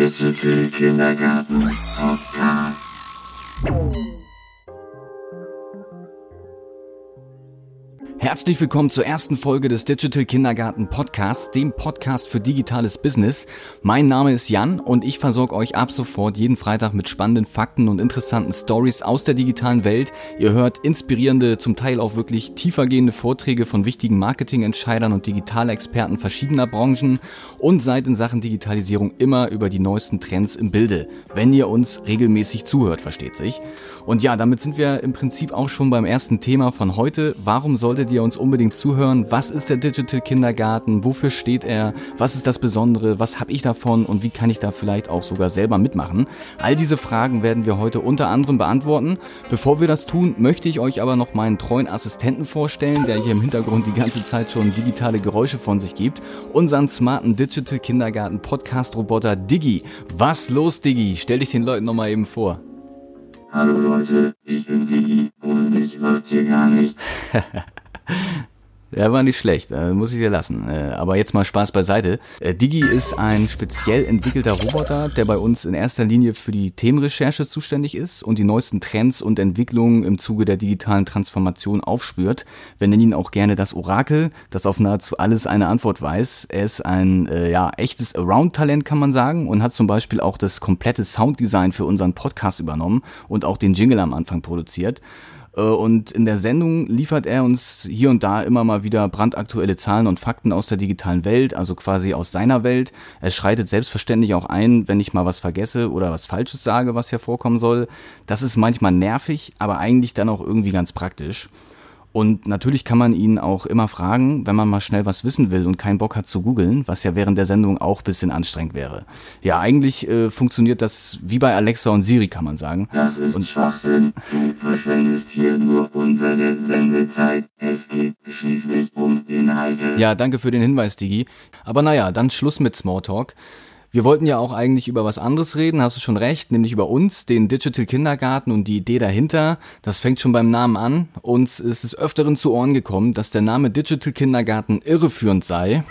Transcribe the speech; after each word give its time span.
Digital 0.00 0.70
Kindergarten 0.70 1.60
Podcast. 1.94 2.80
Herzlich 8.30 8.60
willkommen 8.60 8.90
zur 8.90 9.04
ersten 9.04 9.36
Folge 9.36 9.66
des 9.66 9.84
Digital 9.84 10.24
Kindergarten 10.24 10.86
Podcasts, 10.88 11.50
dem 11.50 11.72
Podcast 11.72 12.28
für 12.28 12.38
digitales 12.38 12.96
Business. 12.96 13.44
Mein 13.82 14.06
Name 14.06 14.32
ist 14.32 14.48
Jan 14.48 14.78
und 14.78 15.02
ich 15.02 15.18
versorge 15.18 15.52
euch 15.56 15.74
ab 15.74 15.90
sofort 15.90 16.36
jeden 16.36 16.56
Freitag 16.56 16.94
mit 16.94 17.08
spannenden 17.08 17.44
Fakten 17.44 17.88
und 17.88 18.00
interessanten 18.00 18.52
Stories 18.52 19.02
aus 19.02 19.24
der 19.24 19.34
digitalen 19.34 19.82
Welt. 19.82 20.12
Ihr 20.38 20.52
hört 20.52 20.78
inspirierende, 20.78 21.58
zum 21.58 21.74
Teil 21.74 21.98
auch 21.98 22.14
wirklich 22.14 22.52
tiefergehende 22.52 23.10
Vorträge 23.10 23.66
von 23.66 23.84
wichtigen 23.84 24.20
Marketingentscheidern 24.20 25.12
und 25.12 25.26
Digitalexperten 25.26 26.16
verschiedener 26.16 26.68
Branchen 26.68 27.18
und 27.58 27.80
seid 27.82 28.06
in 28.06 28.14
Sachen 28.14 28.40
Digitalisierung 28.40 29.12
immer 29.18 29.50
über 29.50 29.68
die 29.68 29.80
neuesten 29.80 30.20
Trends 30.20 30.54
im 30.54 30.70
Bilde, 30.70 31.08
wenn 31.34 31.52
ihr 31.52 31.66
uns 31.66 32.02
regelmäßig 32.06 32.64
zuhört, 32.64 33.00
versteht 33.00 33.34
sich. 33.34 33.60
Und 34.06 34.22
ja, 34.22 34.36
damit 34.36 34.60
sind 34.60 34.78
wir 34.78 35.02
im 35.02 35.12
Prinzip 35.12 35.52
auch 35.52 35.68
schon 35.68 35.90
beim 35.90 36.04
ersten 36.04 36.38
Thema 36.38 36.70
von 36.70 36.94
heute. 36.94 37.34
Warum 37.44 37.76
solltet 37.76 38.12
ihr 38.12 38.19
uns 38.22 38.36
unbedingt 38.36 38.74
zuhören? 38.74 39.26
Was 39.30 39.50
ist 39.50 39.70
der 39.70 39.76
Digital 39.76 40.20
Kindergarten? 40.20 41.04
Wofür 41.04 41.30
steht 41.30 41.64
er? 41.64 41.94
Was 42.18 42.34
ist 42.34 42.46
das 42.46 42.58
Besondere? 42.58 43.18
Was 43.18 43.40
habe 43.40 43.52
ich 43.52 43.62
davon? 43.62 44.04
Und 44.04 44.22
wie 44.22 44.30
kann 44.30 44.50
ich 44.50 44.58
da 44.58 44.70
vielleicht 44.70 45.08
auch 45.08 45.22
sogar 45.22 45.50
selber 45.50 45.78
mitmachen? 45.78 46.26
All 46.58 46.76
diese 46.76 46.96
Fragen 46.96 47.42
werden 47.42 47.66
wir 47.66 47.78
heute 47.78 48.00
unter 48.00 48.28
anderem 48.28 48.58
beantworten. 48.58 49.18
Bevor 49.48 49.80
wir 49.80 49.88
das 49.88 50.06
tun, 50.06 50.34
möchte 50.38 50.68
ich 50.68 50.80
euch 50.80 51.02
aber 51.02 51.16
noch 51.16 51.34
meinen 51.34 51.58
treuen 51.58 51.88
Assistenten 51.88 52.44
vorstellen, 52.44 53.06
der 53.06 53.16
hier 53.16 53.32
im 53.32 53.40
Hintergrund 53.40 53.86
die 53.86 53.98
ganze 53.98 54.24
Zeit 54.24 54.50
schon 54.50 54.74
digitale 54.74 55.18
Geräusche 55.18 55.58
von 55.58 55.80
sich 55.80 55.94
gibt. 55.94 56.22
Unseren 56.52 56.88
smarten 56.88 57.36
Digital 57.36 57.78
Kindergarten 57.78 58.40
Podcast 58.40 58.96
Roboter 58.96 59.36
Diggi. 59.36 59.82
Was 60.14 60.50
los, 60.50 60.80
Diggi? 60.80 61.16
Stell 61.16 61.38
dich 61.38 61.50
den 61.50 61.64
Leuten 61.64 61.84
nochmal 61.84 62.10
eben 62.10 62.26
vor. 62.26 62.60
Hallo 63.52 63.76
Leute, 63.80 64.32
ich 64.44 64.64
bin 64.64 64.86
Digi 64.86 65.30
und 65.42 65.74
mich 65.74 65.98
läuft 65.98 66.28
hier 66.28 66.44
gar 66.44 66.68
nicht. 66.68 66.96
Der 68.92 69.12
war 69.12 69.22
nicht 69.22 69.38
schlecht, 69.38 69.70
äh, 69.70 69.92
muss 69.92 70.12
ich 70.12 70.18
dir 70.18 70.30
lassen. 70.30 70.68
Äh, 70.68 70.94
aber 70.94 71.16
jetzt 71.16 71.32
mal 71.32 71.44
Spaß 71.44 71.70
beiseite. 71.70 72.18
Äh, 72.40 72.54
Digi 72.54 72.80
ist 72.80 73.16
ein 73.16 73.48
speziell 73.48 74.04
entwickelter 74.04 74.52
Roboter, 74.52 75.08
der 75.08 75.24
bei 75.26 75.38
uns 75.38 75.64
in 75.64 75.74
erster 75.74 76.04
Linie 76.04 76.34
für 76.34 76.50
die 76.50 76.72
Themenrecherche 76.72 77.46
zuständig 77.46 77.94
ist 77.94 78.24
und 78.24 78.38
die 78.38 78.44
neuesten 78.44 78.80
Trends 78.80 79.22
und 79.22 79.38
Entwicklungen 79.38 80.02
im 80.02 80.18
Zuge 80.18 80.44
der 80.44 80.56
digitalen 80.56 81.06
Transformation 81.06 81.84
aufspürt. 81.84 82.44
Wir 82.78 82.88
nennen 82.88 83.02
ihn 83.02 83.14
auch 83.14 83.30
gerne 83.30 83.54
das 83.54 83.74
Orakel, 83.74 84.30
das 84.50 84.66
auf 84.66 84.80
nahezu 84.80 85.18
alles 85.18 85.46
eine 85.46 85.68
Antwort 85.68 86.02
weiß. 86.02 86.46
Er 86.48 86.64
ist 86.64 86.84
ein 86.84 87.28
ja, 87.50 87.70
echtes 87.76 88.14
Around-Talent, 88.14 88.84
kann 88.84 88.98
man 88.98 89.12
sagen, 89.12 89.48
und 89.48 89.62
hat 89.62 89.72
zum 89.72 89.86
Beispiel 89.86 90.20
auch 90.20 90.36
das 90.36 90.60
komplette 90.60 91.04
Sounddesign 91.04 91.72
für 91.72 91.84
unseren 91.84 92.14
Podcast 92.14 92.60
übernommen 92.60 93.02
und 93.28 93.44
auch 93.44 93.56
den 93.56 93.74
Jingle 93.74 93.98
am 94.00 94.14
Anfang 94.14 94.42
produziert. 94.42 95.00
Äh, 95.56 95.62
und 95.62 96.12
in 96.12 96.24
der 96.24 96.38
Sendung 96.38 96.86
liefert 96.86 97.26
er 97.26 97.44
uns 97.44 97.86
hier 97.90 98.10
und 98.10 98.22
da 98.22 98.42
immer 98.42 98.64
mal 98.64 98.82
wieder 98.82 99.08
brandaktuelle 99.08 99.76
Zahlen 99.76 100.06
und 100.06 100.20
Fakten 100.20 100.52
aus 100.52 100.66
der 100.66 100.78
digitalen 100.78 101.24
Welt, 101.24 101.54
also 101.54 101.74
quasi 101.74 102.14
aus 102.14 102.32
seiner 102.32 102.62
Welt. 102.62 102.92
Er 103.20 103.30
schreitet 103.30 103.68
selbstverständlich 103.68 104.34
auch 104.34 104.46
ein, 104.46 104.88
wenn 104.88 105.00
ich 105.00 105.12
mal 105.12 105.26
was 105.26 105.40
vergesse 105.40 105.90
oder 105.90 106.10
was 106.10 106.26
Falsches 106.26 106.62
sage, 106.62 106.94
was 106.94 107.10
hier 107.10 107.18
vorkommen 107.18 107.58
soll. 107.58 107.88
Das 108.26 108.42
ist 108.42 108.56
manchmal 108.56 108.92
nervig, 108.92 109.52
aber 109.58 109.78
eigentlich 109.78 110.14
dann 110.14 110.28
auch 110.28 110.40
irgendwie 110.40 110.72
ganz 110.72 110.92
praktisch. 110.92 111.48
Und 112.12 112.48
natürlich 112.48 112.84
kann 112.84 112.98
man 112.98 113.12
ihn 113.12 113.38
auch 113.38 113.66
immer 113.66 113.86
fragen, 113.86 114.46
wenn 114.46 114.56
man 114.56 114.68
mal 114.68 114.80
schnell 114.80 115.06
was 115.06 115.24
wissen 115.24 115.50
will 115.50 115.66
und 115.66 115.76
keinen 115.76 115.98
Bock 115.98 116.16
hat 116.16 116.26
zu 116.26 116.42
googeln, 116.42 116.82
was 116.86 117.04
ja 117.04 117.14
während 117.14 117.38
der 117.38 117.46
Sendung 117.46 117.78
auch 117.78 118.02
bisschen 118.02 118.32
anstrengend 118.32 118.74
wäre. 118.74 119.04
Ja, 119.42 119.60
eigentlich 119.60 120.08
äh, 120.08 120.30
funktioniert 120.30 120.82
das 120.82 121.20
wie 121.22 121.38
bei 121.38 121.54
Alexa 121.54 121.90
und 121.90 122.02
Siri, 122.02 122.26
kann 122.26 122.44
man 122.44 122.56
sagen. 122.56 122.88
Das 122.92 123.18
ist 123.18 123.36
und 123.36 123.46
Schwachsinn. 123.46 124.12
Du 124.32 124.52
verschwendest 124.54 125.30
hier 125.30 125.56
nur 125.56 125.90
unsere 125.94 126.62
Sendezeit. 126.62 127.44
Es 127.58 127.88
geht 127.88 128.14
schließlich 128.26 128.90
um 128.94 129.24
Inhalte. 129.28 129.94
Ja, 129.96 130.14
danke 130.16 130.40
für 130.40 130.50
den 130.50 130.62
Hinweis, 130.62 130.96
Digi. 130.96 131.26
Aber 131.64 131.82
naja, 131.82 132.10
dann 132.10 132.30
Schluss 132.30 132.58
mit 132.58 132.74
Smalltalk. 132.74 133.34
Wir 133.92 134.04
wollten 134.04 134.24
ja 134.24 134.38
auch 134.38 134.52
eigentlich 134.52 134.86
über 134.86 135.04
was 135.04 135.18
anderes 135.18 135.56
reden, 135.56 135.82
hast 135.82 135.96
du 135.96 136.00
schon 136.00 136.16
recht, 136.16 136.52
nämlich 136.52 136.70
über 136.70 136.88
uns, 136.88 137.26
den 137.26 137.48
Digital 137.48 137.86
Kindergarten 137.86 138.52
und 138.52 138.68
die 138.68 138.76
Idee 138.76 139.00
dahinter. 139.00 139.58
Das 139.82 139.98
fängt 139.98 140.20
schon 140.20 140.30
beim 140.30 140.48
Namen 140.48 140.76
an. 140.76 141.08
Uns 141.22 141.58
ist 141.58 141.82
es 141.82 141.98
öfteren 141.98 142.36
zu 142.36 142.52
Ohren 142.54 142.72
gekommen, 142.72 143.14
dass 143.14 143.30
der 143.30 143.42
Name 143.42 143.68
Digital 143.68 144.12
Kindergarten 144.12 144.80
irreführend 144.84 145.44
sei. 145.44 145.82